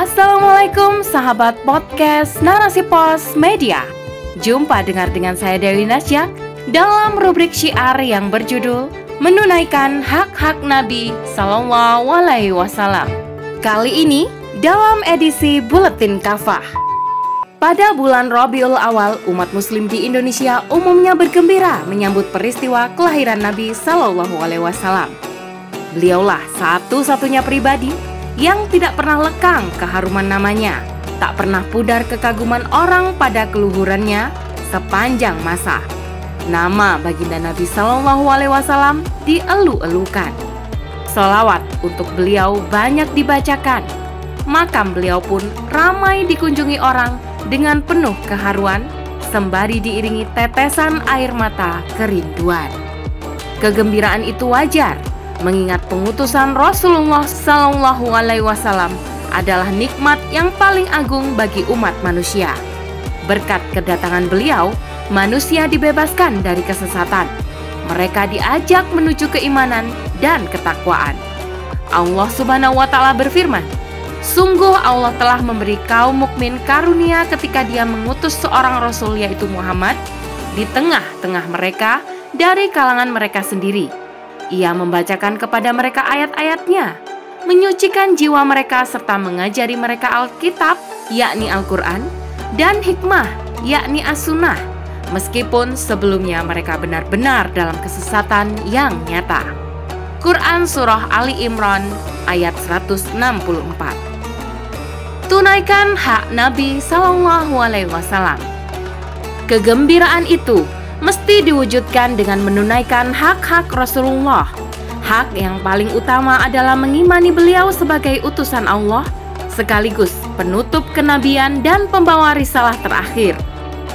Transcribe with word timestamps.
Assalamualaikum 0.00 1.04
sahabat 1.04 1.60
podcast 1.60 2.40
Narasi 2.40 2.80
Pos 2.80 3.36
Media. 3.36 3.84
Jumpa 4.40 4.80
dengar 4.80 5.12
dengan 5.12 5.36
saya 5.36 5.60
Dewi 5.60 5.84
Nasya 5.84 6.24
dalam 6.72 7.20
rubrik 7.20 7.52
syiar 7.52 8.00
yang 8.00 8.32
berjudul 8.32 8.88
Menunaikan 9.20 10.00
Hak-Hak 10.00 10.64
Nabi 10.64 11.12
Sallallahu 11.36 12.08
Alaihi 12.16 12.48
Wasallam. 12.48 13.12
Kali 13.60 13.92
ini 13.92 14.24
dalam 14.64 15.04
edisi 15.04 15.60
Buletin 15.60 16.16
Kafah. 16.16 16.64
Pada 17.60 17.92
bulan 17.92 18.32
Rabiul 18.32 18.80
Awal, 18.80 19.20
umat 19.28 19.52
muslim 19.52 19.84
di 19.84 20.08
Indonesia 20.08 20.64
umumnya 20.72 21.12
bergembira 21.12 21.84
menyambut 21.84 22.24
peristiwa 22.32 22.88
kelahiran 22.96 23.44
Nabi 23.44 23.76
Sallallahu 23.76 24.40
Alaihi 24.40 24.64
Wasallam. 24.64 25.12
Beliaulah 25.92 26.40
satu-satunya 26.56 27.44
pribadi 27.44 27.92
yang 28.38 28.68
tidak 28.70 28.94
pernah 28.94 29.26
lekang 29.30 29.66
keharuman 29.80 30.26
namanya, 30.26 30.84
tak 31.18 31.36
pernah 31.36 31.64
pudar 31.68 32.06
kekaguman 32.06 32.64
orang 32.70 33.12
pada 33.18 33.48
keluhurannya 33.50 34.30
sepanjang 34.70 35.36
masa. 35.42 35.82
Nama 36.48 36.96
baginda 37.02 37.36
Nabi 37.36 37.68
Shallallahu 37.68 38.24
Alaihi 38.26 38.52
Wasallam 38.52 38.96
dielu-elukan. 39.28 40.32
Solawat 41.10 41.60
untuk 41.82 42.06
beliau 42.14 42.62
banyak 42.70 43.10
dibacakan. 43.12 43.82
Makam 44.48 44.96
beliau 44.96 45.20
pun 45.20 45.42
ramai 45.68 46.24
dikunjungi 46.24 46.80
orang 46.80 47.18
dengan 47.52 47.84
penuh 47.84 48.16
keharuan, 48.24 48.86
sembari 49.28 49.78
diiringi 49.82 50.24
tetesan 50.32 51.04
air 51.06 51.30
mata 51.36 51.84
kerinduan. 52.00 52.72
Kegembiraan 53.60 54.24
itu 54.24 54.48
wajar 54.48 54.96
mengingat 55.40 55.80
pengutusan 55.88 56.52
Rasulullah 56.52 57.24
Sallallahu 57.24 58.12
Alaihi 58.12 58.44
Wasallam 58.44 58.92
adalah 59.32 59.68
nikmat 59.72 60.18
yang 60.34 60.52
paling 60.60 60.86
agung 60.90 61.32
bagi 61.38 61.64
umat 61.70 61.94
manusia. 62.04 62.52
Berkat 63.24 63.62
kedatangan 63.72 64.26
beliau, 64.28 64.74
manusia 65.08 65.70
dibebaskan 65.70 66.42
dari 66.44 66.60
kesesatan. 66.66 67.30
Mereka 67.90 68.30
diajak 68.30 68.86
menuju 68.94 69.30
keimanan 69.30 69.88
dan 70.18 70.46
ketakwaan. 70.50 71.14
Allah 71.90 72.28
Subhanahu 72.30 72.78
wa 72.78 72.86
taala 72.86 73.16
berfirman, 73.16 73.64
Sungguh 74.20 74.76
Allah 74.84 75.16
telah 75.16 75.40
memberi 75.40 75.80
kaum 75.88 76.28
mukmin 76.28 76.60
karunia 76.68 77.24
ketika 77.24 77.64
dia 77.64 77.88
mengutus 77.88 78.36
seorang 78.36 78.84
rasul 78.84 79.16
yaitu 79.16 79.48
Muhammad 79.48 79.96
di 80.52 80.68
tengah-tengah 80.76 81.48
mereka 81.48 82.04
dari 82.36 82.68
kalangan 82.68 83.08
mereka 83.08 83.40
sendiri 83.40 83.99
ia 84.50 84.74
membacakan 84.74 85.38
kepada 85.38 85.70
mereka 85.70 86.02
ayat-ayatnya, 86.10 86.98
menyucikan 87.46 88.18
jiwa 88.18 88.42
mereka 88.42 88.82
serta 88.82 89.16
mengajari 89.16 89.78
mereka 89.78 90.10
Alkitab, 90.10 90.76
yakni 91.08 91.46
Al-Quran, 91.46 92.02
dan 92.58 92.82
hikmah, 92.82 93.30
yakni 93.62 94.02
As-Sunnah, 94.02 94.58
meskipun 95.14 95.78
sebelumnya 95.78 96.42
mereka 96.42 96.74
benar-benar 96.76 97.54
dalam 97.54 97.78
kesesatan 97.78 98.50
yang 98.66 98.98
nyata. 99.06 99.46
Quran 100.20 100.68
Surah 100.68 101.08
Ali 101.08 101.32
Imran 101.40 101.80
ayat 102.28 102.52
164 102.68 103.16
Tunaikan 105.30 105.94
hak 105.94 106.34
Nabi 106.34 106.82
Sallallahu 106.82 107.54
Alaihi 107.56 107.88
Wasallam. 107.88 108.36
Kegembiraan 109.46 110.26
itu 110.26 110.66
mesti 111.00 111.44
diwujudkan 111.44 112.16
dengan 112.16 112.44
menunaikan 112.44 113.12
hak-hak 113.12 113.68
Rasulullah. 113.72 114.48
Hak 115.00 115.34
yang 115.34 115.58
paling 115.64 115.90
utama 115.96 116.38
adalah 116.44 116.78
mengimani 116.78 117.34
beliau 117.34 117.72
sebagai 117.74 118.22
utusan 118.22 118.68
Allah, 118.68 119.02
sekaligus 119.50 120.14
penutup 120.38 120.86
kenabian 120.94 121.64
dan 121.64 121.90
pembawa 121.90 122.36
risalah 122.36 122.76
terakhir. 122.84 123.34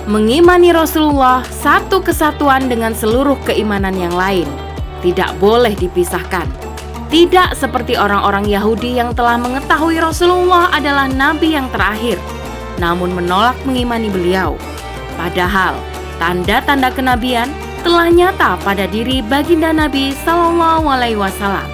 Mengimani 0.06 0.70
Rasulullah 0.70 1.42
satu 1.47 1.97
kesatuan 2.03 2.70
dengan 2.70 2.94
seluruh 2.94 3.40
keimanan 3.47 3.96
yang 3.97 4.13
lain, 4.13 4.46
tidak 5.01 5.34
boleh 5.41 5.74
dipisahkan. 5.74 6.46
Tidak 7.09 7.53
seperti 7.53 7.96
orang-orang 7.96 8.50
Yahudi 8.50 8.97
yang 8.97 9.13
telah 9.13 9.38
mengetahui 9.38 10.01
Rasulullah 10.01 10.74
adalah 10.74 11.06
nabi 11.06 11.53
yang 11.53 11.69
terakhir, 11.69 12.18
namun 12.81 13.13
menolak 13.13 13.56
mengimani 13.63 14.12
beliau. 14.12 14.57
Padahal 15.16 15.80
tanda-tanda 16.18 16.92
kenabian 16.92 17.52
telah 17.86 18.09
nyata 18.09 18.58
pada 18.66 18.90
diri 18.90 19.22
baginda 19.22 19.70
Nabi 19.70 20.09
Sallallahu 20.26 20.86
Alaihi 20.90 21.20
Wasallam. 21.20 21.68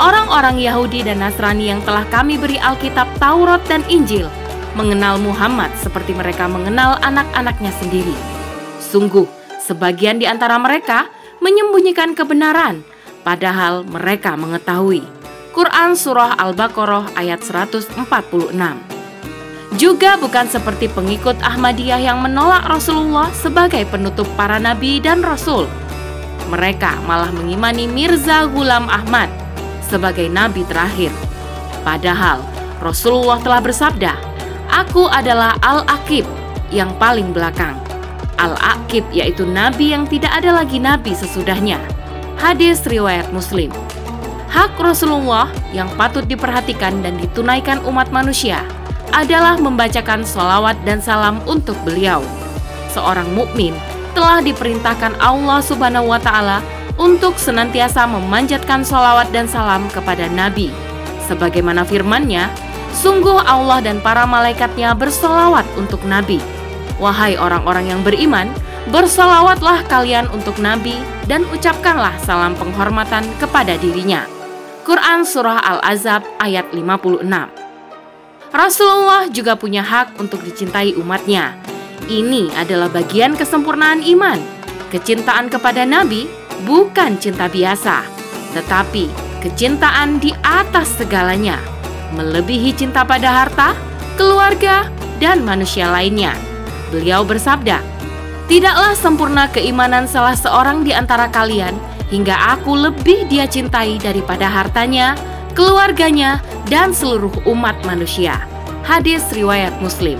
Orang-orang 0.00 0.56
Yahudi 0.58 1.04
dan 1.04 1.20
Nasrani 1.20 1.68
yang 1.70 1.84
telah 1.84 2.08
kami 2.08 2.40
beri 2.40 2.56
Alkitab 2.56 3.06
Taurat 3.20 3.60
dan 3.68 3.84
Injil 3.86 4.26
mengenal 4.74 5.20
Muhammad 5.20 5.70
seperti 5.78 6.16
mereka 6.16 6.48
mengenal 6.48 6.96
anak-anaknya 7.04 7.70
sendiri. 7.78 8.16
Sungguh, 8.80 9.28
sebagian 9.60 10.18
di 10.18 10.26
antara 10.26 10.56
mereka 10.56 11.06
menyembunyikan 11.38 12.16
kebenaran, 12.16 12.82
padahal 13.22 13.84
mereka 13.86 14.34
mengetahui. 14.34 15.04
Quran 15.50 15.98
Surah 15.98 16.38
Al-Baqarah 16.38 17.18
ayat 17.18 17.42
146 17.42 18.89
juga 19.78 20.18
bukan 20.18 20.50
seperti 20.50 20.90
pengikut 20.90 21.38
Ahmadiyah 21.46 22.02
yang 22.02 22.18
menolak 22.18 22.66
Rasulullah 22.66 23.30
sebagai 23.30 23.86
penutup 23.86 24.26
para 24.34 24.58
nabi 24.58 24.98
dan 24.98 25.22
rasul. 25.22 25.70
Mereka 26.50 27.06
malah 27.06 27.30
mengimani 27.30 27.86
Mirza 27.86 28.50
Ghulam 28.50 28.90
Ahmad 28.90 29.30
sebagai 29.86 30.26
nabi 30.26 30.66
terakhir. 30.66 31.14
Padahal 31.86 32.42
Rasulullah 32.82 33.38
telah 33.38 33.62
bersabda, 33.62 34.12
"Aku 34.74 35.06
adalah 35.06 35.54
Al-Aqib 35.62 36.26
yang 36.74 36.90
paling 36.98 37.30
belakang." 37.30 37.78
Al-Aqib 38.42 39.06
yaitu 39.14 39.46
nabi 39.46 39.94
yang 39.94 40.08
tidak 40.10 40.34
ada 40.34 40.50
lagi 40.50 40.82
nabi 40.82 41.14
sesudahnya. 41.14 41.78
Hadis 42.40 42.82
riwayat 42.88 43.30
Muslim. 43.30 43.70
Hak 44.50 44.74
Rasulullah 44.80 45.46
yang 45.70 45.86
patut 45.94 46.26
diperhatikan 46.26 47.04
dan 47.06 47.14
ditunaikan 47.22 47.78
umat 47.86 48.10
manusia 48.10 48.66
adalah 49.12 49.58
membacakan 49.58 50.22
solawat 50.22 50.78
dan 50.86 51.02
salam 51.02 51.42
untuk 51.46 51.76
beliau. 51.82 52.22
Seorang 52.90 53.30
mukmin 53.34 53.74
telah 54.14 54.42
diperintahkan 54.42 55.18
Allah 55.22 55.62
Subhanahu 55.62 56.10
wa 56.10 56.18
Ta'ala 56.18 56.58
untuk 56.98 57.38
senantiasa 57.38 58.04
memanjatkan 58.04 58.82
solawat 58.82 59.30
dan 59.30 59.46
salam 59.46 59.86
kepada 59.94 60.28
Nabi. 60.28 60.68
Sebagaimana 61.30 61.86
firman-Nya, 61.86 62.50
sungguh 62.90 63.38
Allah 63.46 63.78
dan 63.80 64.02
para 64.02 64.26
malaikatnya 64.26 64.92
bersolawat 64.98 65.64
untuk 65.78 66.02
Nabi. 66.04 66.42
Wahai 66.98 67.38
orang-orang 67.38 67.94
yang 67.94 68.00
beriman, 68.04 68.50
bersolawatlah 68.92 69.86
kalian 69.88 70.28
untuk 70.34 70.58
Nabi 70.60 70.98
dan 71.30 71.46
ucapkanlah 71.54 72.12
salam 72.26 72.52
penghormatan 72.58 73.24
kepada 73.38 73.78
dirinya. 73.78 74.26
Quran 74.84 75.22
Surah 75.22 75.62
Al-Azab 75.62 76.26
ayat 76.42 76.74
56 76.74 77.59
Rasulullah 78.50 79.30
juga 79.30 79.54
punya 79.54 79.78
hak 79.78 80.18
untuk 80.18 80.42
dicintai 80.42 80.98
umatnya. 80.98 81.54
Ini 82.10 82.50
adalah 82.58 82.90
bagian 82.90 83.38
kesempurnaan 83.38 84.02
iman. 84.02 84.42
Kecintaan 84.90 85.46
kepada 85.46 85.86
Nabi 85.86 86.26
bukan 86.66 87.14
cinta 87.22 87.46
biasa, 87.46 88.02
tetapi 88.58 89.06
kecintaan 89.38 90.18
di 90.18 90.34
atas 90.42 90.98
segalanya, 90.98 91.62
melebihi 92.18 92.74
cinta 92.74 93.06
pada 93.06 93.30
harta, 93.30 93.78
keluarga, 94.18 94.90
dan 95.22 95.46
manusia 95.46 95.86
lainnya. 95.86 96.34
Beliau 96.90 97.22
bersabda, 97.22 97.78
"Tidaklah 98.50 98.98
sempurna 98.98 99.46
keimanan 99.46 100.10
salah 100.10 100.34
seorang 100.34 100.82
di 100.82 100.90
antara 100.90 101.30
kalian 101.30 101.78
hingga 102.10 102.34
aku 102.58 102.74
lebih 102.74 103.30
dia 103.30 103.46
cintai 103.46 103.94
daripada 104.02 104.50
hartanya, 104.50 105.14
keluarganya, 105.52 106.42
dan 106.70 106.94
seluruh 106.94 107.32
umat 107.50 107.76
manusia. 107.86 108.38
Hadis 108.86 109.22
riwayat 109.34 109.74
Muslim. 109.82 110.18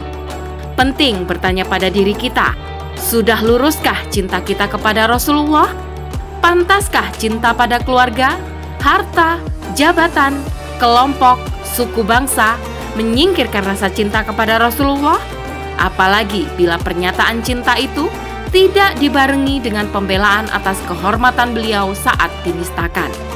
Penting 0.75 1.29
bertanya 1.29 1.67
pada 1.67 1.93
diri 1.93 2.17
kita, 2.17 2.57
sudah 3.01 3.41
luruskah 3.41 3.97
cinta 4.13 4.41
kita 4.45 4.69
kepada 4.69 5.09
Rasulullah? 5.09 5.73
Pantaskah 6.41 7.13
cinta 7.21 7.53
pada 7.53 7.81
keluarga, 7.81 8.37
harta, 8.81 9.41
jabatan, 9.77 10.41
kelompok, 10.81 11.37
suku 11.65 12.01
bangsa 12.01 12.57
menyingkirkan 12.97 13.65
rasa 13.65 13.93
cinta 13.93 14.25
kepada 14.25 14.57
Rasulullah? 14.57 15.21
Apalagi 15.81 16.49
bila 16.57 16.77
pernyataan 16.81 17.41
cinta 17.41 17.77
itu 17.77 18.09
tidak 18.51 18.99
dibarengi 18.99 19.63
dengan 19.63 19.87
pembelaan 19.89 20.51
atas 20.51 20.77
kehormatan 20.91 21.55
beliau 21.55 21.95
saat 21.95 22.29
dinistakan. 22.43 23.30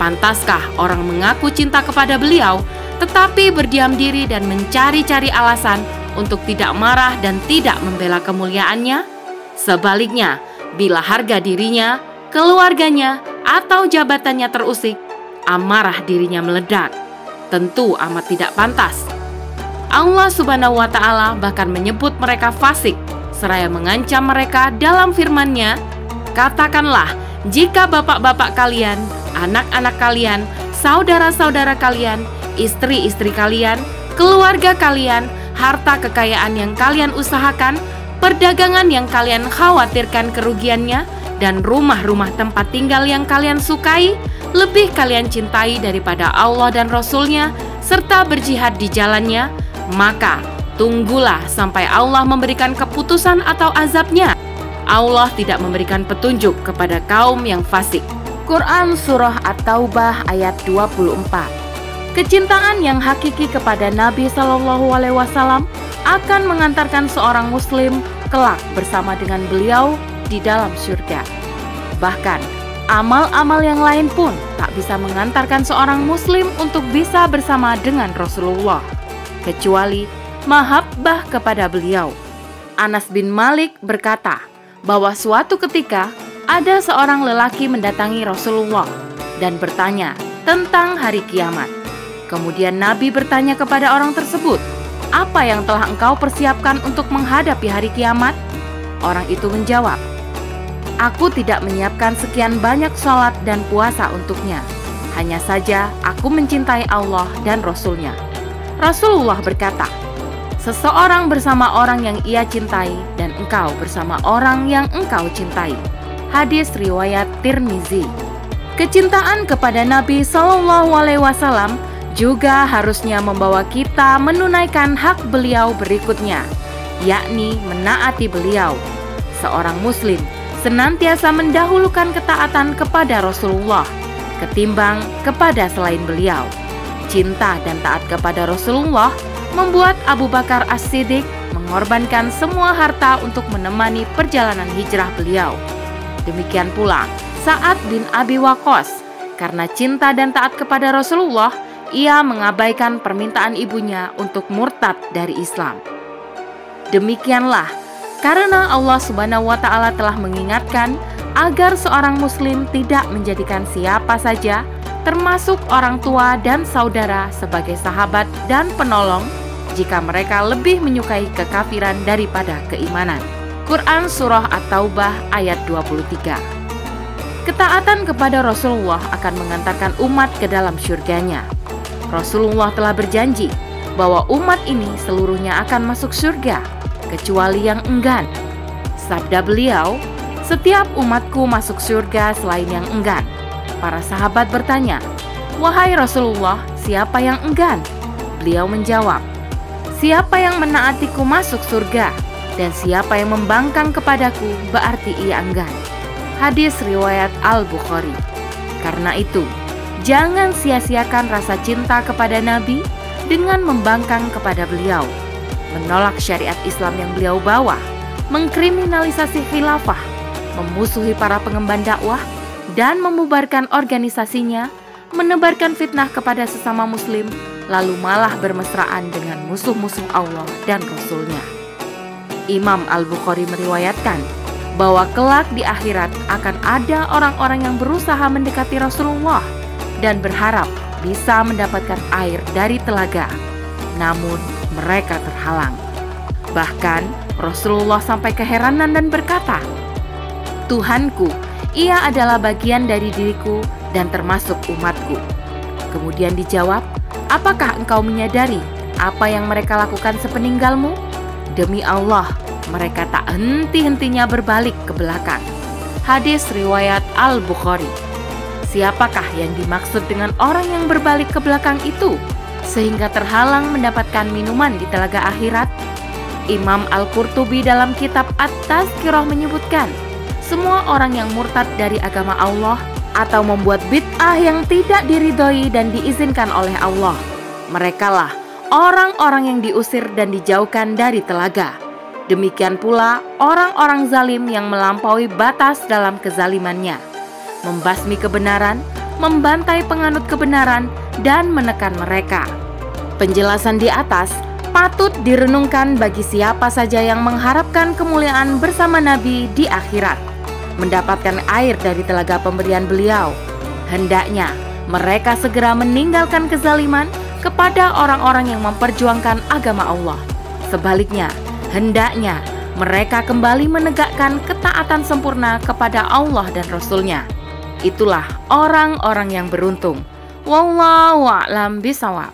Pantaskah 0.00 0.76
orang 0.80 1.04
mengaku 1.04 1.52
cinta 1.52 1.84
kepada 1.84 2.16
beliau, 2.16 2.64
tetapi 2.98 3.52
berdiam 3.52 3.94
diri 3.94 4.24
dan 4.26 4.46
mencari-cari 4.48 5.28
alasan 5.28 5.82
untuk 6.14 6.40
tidak 6.48 6.72
marah 6.76 7.16
dan 7.20 7.40
tidak 7.50 7.76
membela 7.84 8.20
kemuliaannya? 8.20 9.04
Sebaliknya, 9.56 10.40
bila 10.74 10.98
harga 10.98 11.38
dirinya, 11.38 12.00
keluarganya, 12.32 13.20
atau 13.44 13.84
jabatannya 13.84 14.48
terusik, 14.48 14.96
amarah 15.44 16.00
dirinya 16.06 16.40
meledak. 16.40 16.94
Tentu 17.52 17.92
amat 17.98 18.24
tidak 18.32 18.50
pantas. 18.56 19.04
Allah 19.92 20.32
Subhanahu 20.32 20.80
wa 20.80 20.88
Ta'ala 20.88 21.36
bahkan 21.36 21.68
menyebut 21.68 22.16
mereka 22.16 22.48
fasik, 22.48 22.96
seraya 23.36 23.68
mengancam 23.68 24.24
mereka 24.24 24.72
dalam 24.72 25.12
firman-Nya, 25.12 25.76
"Katakanlah, 26.32 27.12
jika 27.52 27.84
bapak-bapak 27.84 28.56
kalian, 28.56 28.96
anak-anak 29.42 29.98
kalian, 29.98 30.46
saudara-saudara 30.70 31.74
kalian, 31.78 32.22
istri-istri 32.54 33.34
kalian, 33.34 33.78
keluarga 34.14 34.74
kalian, 34.78 35.26
harta 35.58 35.98
kekayaan 35.98 36.54
yang 36.54 36.72
kalian 36.78 37.10
usahakan, 37.14 37.76
perdagangan 38.22 38.88
yang 38.88 39.06
kalian 39.10 39.46
khawatirkan 39.50 40.30
kerugiannya, 40.30 41.02
dan 41.42 41.58
rumah-rumah 41.66 42.30
tempat 42.38 42.70
tinggal 42.70 43.02
yang 43.02 43.26
kalian 43.26 43.58
sukai, 43.58 44.14
lebih 44.54 44.94
kalian 44.94 45.26
cintai 45.26 45.82
daripada 45.82 46.30
Allah 46.30 46.70
dan 46.70 46.86
Rasul-Nya, 46.86 47.50
serta 47.82 48.22
berjihad 48.22 48.78
di 48.78 48.86
jalannya, 48.86 49.50
maka 49.98 50.38
tunggulah 50.78 51.42
sampai 51.50 51.84
Allah 51.90 52.22
memberikan 52.22 52.78
keputusan 52.78 53.42
atau 53.42 53.74
azabnya. 53.74 54.38
Allah 54.86 55.30
tidak 55.34 55.58
memberikan 55.58 56.06
petunjuk 56.06 56.54
kepada 56.62 57.02
kaum 57.10 57.42
yang 57.42 57.64
fasik. 57.66 58.02
Quran 58.42 58.98
Surah 58.98 59.38
At-Taubah 59.46 60.26
ayat 60.26 60.58
24 60.66 61.22
Kecintaan 62.12 62.82
yang 62.82 62.98
hakiki 62.98 63.48
kepada 63.48 63.88
Nabi 63.88 64.26
Shallallahu 64.28 64.92
Alaihi 64.92 65.16
Wasallam 65.16 65.64
akan 66.04 66.50
mengantarkan 66.50 67.06
seorang 67.06 67.48
Muslim 67.48 68.02
kelak 68.28 68.58
bersama 68.74 69.14
dengan 69.16 69.40
beliau 69.48 69.96
di 70.26 70.42
dalam 70.42 70.74
surga. 70.76 71.24
Bahkan, 72.02 72.40
amal-amal 72.90 73.62
yang 73.64 73.80
lain 73.80 74.10
pun 74.12 74.34
tak 74.60 74.74
bisa 74.76 75.00
mengantarkan 75.00 75.64
seorang 75.64 76.04
Muslim 76.04 76.50
untuk 76.60 76.84
bisa 76.92 77.24
bersama 77.30 77.78
dengan 77.80 78.12
Rasulullah 78.12 78.82
kecuali 79.46 80.04
mahabbah 80.44 81.30
kepada 81.30 81.70
beliau. 81.70 82.10
Anas 82.76 83.06
bin 83.08 83.30
Malik 83.30 83.78
berkata 83.80 84.42
bahwa 84.82 85.14
suatu 85.14 85.56
ketika 85.56 86.10
ada 86.50 86.82
seorang 86.82 87.22
lelaki 87.22 87.70
mendatangi 87.70 88.26
Rasulullah 88.26 88.86
dan 89.38 89.58
bertanya 89.62 90.18
tentang 90.42 90.98
hari 90.98 91.22
kiamat. 91.30 91.70
Kemudian 92.26 92.80
Nabi 92.80 93.12
bertanya 93.12 93.54
kepada 93.54 93.94
orang 93.94 94.16
tersebut, 94.16 94.58
"Apa 95.14 95.44
yang 95.46 95.62
telah 95.68 95.86
engkau 95.86 96.16
persiapkan 96.18 96.80
untuk 96.82 97.06
menghadapi 97.12 97.68
hari 97.68 97.90
kiamat?" 97.94 98.34
Orang 99.04 99.26
itu 99.28 99.46
menjawab, 99.50 99.98
"Aku 100.98 101.30
tidak 101.30 101.62
menyiapkan 101.62 102.16
sekian 102.18 102.58
banyak 102.58 102.90
sholat 102.98 103.34
dan 103.46 103.62
puasa 103.70 104.10
untuknya. 104.10 104.62
Hanya 105.14 105.36
saja 105.44 105.92
aku 106.02 106.32
mencintai 106.32 106.88
Allah 106.88 107.28
dan 107.46 107.60
Rasul-Nya." 107.60 108.16
Rasulullah 108.80 109.38
berkata, 109.44 109.86
"Seseorang 110.58 111.30
bersama 111.30 111.70
orang 111.76 112.02
yang 112.02 112.18
ia 112.26 112.42
cintai, 112.48 112.90
dan 113.14 113.30
engkau 113.38 113.70
bersama 113.78 114.18
orang 114.26 114.66
yang 114.66 114.88
engkau 114.90 115.28
cintai." 115.36 115.76
Hadis 116.32 116.72
riwayat 116.80 117.28
Tirmizi. 117.44 118.08
Kecintaan 118.80 119.44
kepada 119.44 119.84
Nabi 119.84 120.24
Shallallahu 120.24 120.88
Alaihi 120.96 121.20
Wasallam 121.20 121.76
juga 122.16 122.64
harusnya 122.64 123.20
membawa 123.20 123.68
kita 123.68 124.16
menunaikan 124.16 124.96
hak 124.96 125.28
beliau 125.28 125.76
berikutnya, 125.76 126.40
yakni 127.04 127.60
menaati 127.68 128.32
beliau. 128.32 128.72
Seorang 129.44 129.76
Muslim 129.84 130.16
senantiasa 130.64 131.28
mendahulukan 131.36 132.16
ketaatan 132.16 132.80
kepada 132.80 133.20
Rasulullah 133.20 133.84
ketimbang 134.40 135.04
kepada 135.28 135.68
selain 135.68 136.00
beliau 136.08 136.48
cinta 137.12 137.60
dan 137.68 137.76
taat 137.84 138.00
kepada 138.08 138.48
Rasulullah 138.48 139.12
membuat 139.52 140.00
Abu 140.08 140.32
Bakar 140.32 140.64
As-Siddiq 140.72 141.28
mengorbankan 141.52 142.32
semua 142.32 142.72
harta 142.72 143.20
untuk 143.20 143.44
menemani 143.52 144.08
perjalanan 144.16 144.66
hijrah 144.72 145.12
beliau. 145.20 145.52
Demikian 146.28 146.70
pula 146.74 147.06
Sa'ad 147.42 147.78
bin 147.90 148.06
Abi 148.14 148.38
Waqqas 148.38 149.02
karena 149.42 149.66
cinta 149.66 150.14
dan 150.14 150.30
taat 150.30 150.54
kepada 150.54 150.94
Rasulullah, 150.94 151.50
ia 151.90 152.22
mengabaikan 152.22 153.02
permintaan 153.02 153.58
ibunya 153.58 154.14
untuk 154.14 154.46
murtad 154.46 154.94
dari 155.10 155.34
Islam. 155.34 155.82
Demikianlah 156.94 157.66
karena 158.22 158.70
Allah 158.70 159.02
Subhanahu 159.02 159.50
wa 159.50 159.58
taala 159.58 159.90
telah 159.98 160.14
mengingatkan 160.14 160.94
agar 161.34 161.74
seorang 161.74 162.22
muslim 162.22 162.70
tidak 162.70 163.02
menjadikan 163.10 163.66
siapa 163.74 164.14
saja 164.20 164.62
termasuk 165.02 165.58
orang 165.74 165.98
tua 165.98 166.38
dan 166.38 166.62
saudara 166.62 167.26
sebagai 167.34 167.74
sahabat 167.74 168.30
dan 168.46 168.70
penolong 168.78 169.26
jika 169.74 169.98
mereka 169.98 170.46
lebih 170.46 170.78
menyukai 170.78 171.26
kekafiran 171.34 171.98
daripada 172.06 172.62
keimanan. 172.70 173.41
Quran 173.62 174.10
Surah 174.10 174.50
At-Taubah 174.50 175.30
ayat 175.30 175.54
23 175.70 177.46
Ketaatan 177.46 178.02
kepada 178.02 178.42
Rasulullah 178.42 178.98
akan 179.14 179.38
mengantarkan 179.38 179.94
umat 180.02 180.34
ke 180.42 180.50
dalam 180.50 180.74
syurganya. 180.82 181.46
Rasulullah 182.10 182.74
telah 182.74 182.90
berjanji 182.90 183.46
bahwa 183.94 184.26
umat 184.34 184.58
ini 184.66 184.90
seluruhnya 185.06 185.62
akan 185.62 185.94
masuk 185.94 186.10
surga, 186.10 186.58
kecuali 187.06 187.62
yang 187.62 187.78
enggan. 187.86 188.26
Sabda 188.98 189.46
beliau, 189.46 189.94
setiap 190.42 190.90
umatku 190.98 191.46
masuk 191.46 191.78
surga 191.78 192.34
selain 192.34 192.66
yang 192.66 192.86
enggan. 192.90 193.22
Para 193.78 194.02
sahabat 194.02 194.50
bertanya, 194.50 194.98
"Wahai 195.62 195.94
Rasulullah, 195.94 196.58
siapa 196.82 197.22
yang 197.22 197.38
enggan?" 197.46 197.78
Beliau 198.42 198.66
menjawab, 198.66 199.22
"Siapa 200.02 200.34
yang 200.42 200.58
menaatiku 200.58 201.22
masuk 201.22 201.62
surga, 201.70 202.10
dan 202.60 202.70
siapa 202.74 203.16
yang 203.18 203.32
membangkang 203.32 203.92
kepadaku 203.92 204.52
berarti 204.72 205.14
ia 205.22 205.40
enggan." 205.40 205.70
Hadis 206.42 206.74
riwayat 206.82 207.30
Al-Bukhari. 207.46 208.10
Karena 208.82 209.14
itu, 209.14 209.46
jangan 210.02 210.50
sia-siakan 210.50 211.30
rasa 211.30 211.54
cinta 211.62 212.02
kepada 212.02 212.42
Nabi 212.42 212.82
dengan 213.30 213.62
membangkang 213.62 214.26
kepada 214.34 214.66
beliau, 214.66 215.06
menolak 215.70 216.18
syariat 216.18 216.58
Islam 216.66 216.98
yang 216.98 217.10
beliau 217.14 217.38
bawa, 217.38 217.78
mengkriminalisasi 218.34 219.38
khilafah, 219.54 220.02
memusuhi 220.58 221.14
para 221.14 221.38
pengemban 221.38 221.86
dakwah, 221.86 222.18
dan 222.74 222.98
memubarkan 222.98 223.70
organisasinya, 223.70 224.66
menebarkan 225.14 225.78
fitnah 225.78 226.10
kepada 226.10 226.42
sesama 226.48 226.88
muslim, 226.88 227.28
lalu 227.70 227.94
malah 228.02 228.34
bermesraan 228.42 229.14
dengan 229.14 229.46
musuh-musuh 229.46 230.10
Allah 230.10 230.44
dan 230.66 230.82
Rasulnya. 230.82 231.61
Imam 232.50 232.82
Al-Bukhari 232.90 233.46
meriwayatkan 233.46 234.18
bahwa 234.80 235.04
kelak 235.12 235.46
di 235.52 235.62
akhirat 235.62 236.10
akan 236.32 236.56
ada 236.64 237.06
orang-orang 237.12 237.62
yang 237.62 237.76
berusaha 237.76 238.24
mendekati 238.26 238.80
Rasulullah 238.80 239.44
dan 240.00 240.18
berharap 240.18 240.66
bisa 241.04 241.44
mendapatkan 241.44 241.98
air 242.14 242.40
dari 242.56 242.80
telaga. 242.82 243.28
Namun 244.00 244.40
mereka 244.74 245.20
terhalang. 245.20 245.76
Bahkan 246.56 247.02
Rasulullah 247.38 248.00
sampai 248.00 248.32
keheranan 248.32 248.96
dan 248.96 249.12
berkata, 249.12 249.60
Tuhanku, 250.66 251.28
ia 251.76 252.00
adalah 252.08 252.40
bagian 252.40 252.88
dari 252.88 253.12
diriku 253.12 253.60
dan 253.92 254.08
termasuk 254.08 254.56
umatku. 254.72 255.16
Kemudian 255.92 256.32
dijawab, 256.32 256.80
apakah 257.28 257.76
engkau 257.76 258.00
menyadari 258.00 258.60
apa 258.96 259.28
yang 259.28 259.48
mereka 259.48 259.76
lakukan 259.76 260.16
sepeninggalmu? 260.20 261.11
Demi 261.52 261.84
Allah, 261.84 262.32
mereka 262.72 263.04
tak 263.12 263.28
henti-hentinya 263.28 264.24
berbalik 264.24 264.72
ke 264.88 264.96
belakang. 264.96 265.44
Hadis 266.00 266.48
riwayat 266.56 267.04
Al-Bukhari. 267.14 267.88
Siapakah 268.72 269.24
yang 269.36 269.52
dimaksud 269.60 270.00
dengan 270.08 270.32
orang 270.40 270.64
yang 270.64 270.88
berbalik 270.88 271.28
ke 271.28 271.44
belakang 271.44 271.76
itu 271.84 272.16
sehingga 272.64 273.12
terhalang 273.12 273.68
mendapatkan 273.68 274.24
minuman 274.32 274.80
di 274.80 274.88
telaga 274.88 275.28
akhirat? 275.28 275.68
Imam 276.48 276.88
Al-Qurtubi 276.88 277.60
dalam 277.60 277.92
kitab 278.00 278.26
At-Tazkirah 278.40 279.28
menyebutkan, 279.28 279.92
semua 280.40 280.88
orang 280.88 281.12
yang 281.12 281.28
murtad 281.36 281.68
dari 281.76 282.00
agama 282.00 282.32
Allah 282.40 282.80
atau 283.12 283.44
membuat 283.44 283.84
bid'ah 283.92 284.40
yang 284.40 284.64
tidak 284.66 285.04
diridhoi 285.04 285.68
dan 285.68 285.92
diizinkan 285.92 286.48
oleh 286.48 286.74
Allah. 286.80 287.14
Merekalah 287.70 288.41
orang-orang 288.72 289.44
yang 289.52 289.58
diusir 289.60 290.08
dan 290.16 290.32
dijauhkan 290.32 290.96
dari 290.96 291.20
telaga. 291.20 291.76
Demikian 292.32 292.80
pula 292.80 293.20
orang-orang 293.36 294.08
zalim 294.08 294.48
yang 294.48 294.72
melampaui 294.72 295.28
batas 295.28 295.84
dalam 295.84 296.16
kezalimannya, 296.16 296.96
membasmi 297.68 298.16
kebenaran, 298.16 298.80
membantai 299.20 299.84
penganut 299.84 300.24
kebenaran, 300.24 300.88
dan 301.20 301.52
menekan 301.52 301.92
mereka. 302.00 302.48
Penjelasan 303.20 303.76
di 303.76 303.92
atas 303.92 304.32
patut 304.72 305.12
direnungkan 305.20 306.00
bagi 306.00 306.24
siapa 306.24 306.72
saja 306.72 307.04
yang 307.04 307.20
mengharapkan 307.20 307.92
kemuliaan 307.92 308.56
bersama 308.56 309.04
Nabi 309.04 309.52
di 309.52 309.68
akhirat 309.68 310.16
mendapatkan 310.80 311.36
air 311.52 311.76
dari 311.84 312.00
telaga 312.08 312.40
pemberian 312.40 312.88
beliau. 312.88 313.36
Hendaknya 313.92 314.48
mereka 314.88 315.36
segera 315.36 315.76
meninggalkan 315.76 316.48
kezaliman 316.48 317.04
kepada 317.42 317.98
orang-orang 317.98 318.54
yang 318.54 318.62
memperjuangkan 318.62 319.42
agama 319.50 319.90
Allah. 319.90 320.18
Sebaliknya, 320.70 321.28
hendaknya 321.74 322.38
mereka 322.78 323.20
kembali 323.26 323.68
menegakkan 323.68 324.40
ketaatan 324.48 325.04
sempurna 325.04 325.60
kepada 325.60 326.08
Allah 326.08 326.48
dan 326.54 326.64
Rasul-Nya. 326.72 327.26
Itulah 327.82 328.24
orang-orang 328.48 329.28
yang 329.34 329.46
beruntung. 329.50 330.00
Wallahu 330.46 331.26
a'lam 331.26 331.82
bisawab. 331.82 332.32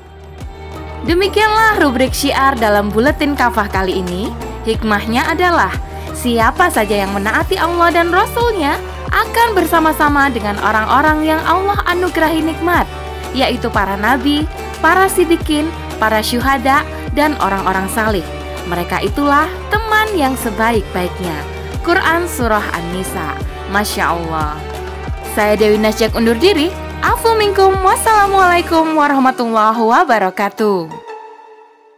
Demikianlah 1.09 1.81
rubrik 1.81 2.13
syiar 2.13 2.55
dalam 2.61 2.93
buletin 2.93 3.33
kafah 3.33 3.67
kali 3.67 4.05
ini. 4.05 4.29
Hikmahnya 4.69 5.25
adalah 5.33 5.73
siapa 6.13 6.69
saja 6.69 7.07
yang 7.07 7.17
menaati 7.17 7.57
Allah 7.57 7.89
dan 7.89 8.13
Rasul-Nya 8.13 8.77
akan 9.09 9.57
bersama-sama 9.57 10.29
dengan 10.29 10.61
orang-orang 10.61 11.25
yang 11.25 11.41
Allah 11.49 11.81
anugerahi 11.89 12.45
nikmat, 12.45 12.85
yaitu 13.33 13.73
para 13.73 13.97
nabi, 13.97 14.45
para 14.79 15.11
sidikin, 15.11 15.67
para 15.99 16.23
syuhada, 16.23 16.83
dan 17.17 17.35
orang-orang 17.43 17.87
salih. 17.91 18.25
Mereka 18.69 19.01
itulah 19.03 19.49
teman 19.73 20.09
yang 20.15 20.37
sebaik-baiknya. 20.37 21.39
Quran 21.83 22.29
Surah 22.29 22.65
An-Nisa. 22.77 23.39
Masya 23.73 24.05
Allah. 24.13 24.57
Saya 25.33 25.57
Dewi 25.57 25.81
Nasjak 25.81 26.13
undur 26.13 26.37
diri. 26.37 26.69
Afu 27.01 27.33
minkum. 27.41 27.73
Wassalamualaikum 27.81 28.97
warahmatullahi 28.97 29.81
wabarakatuh 29.81 31.08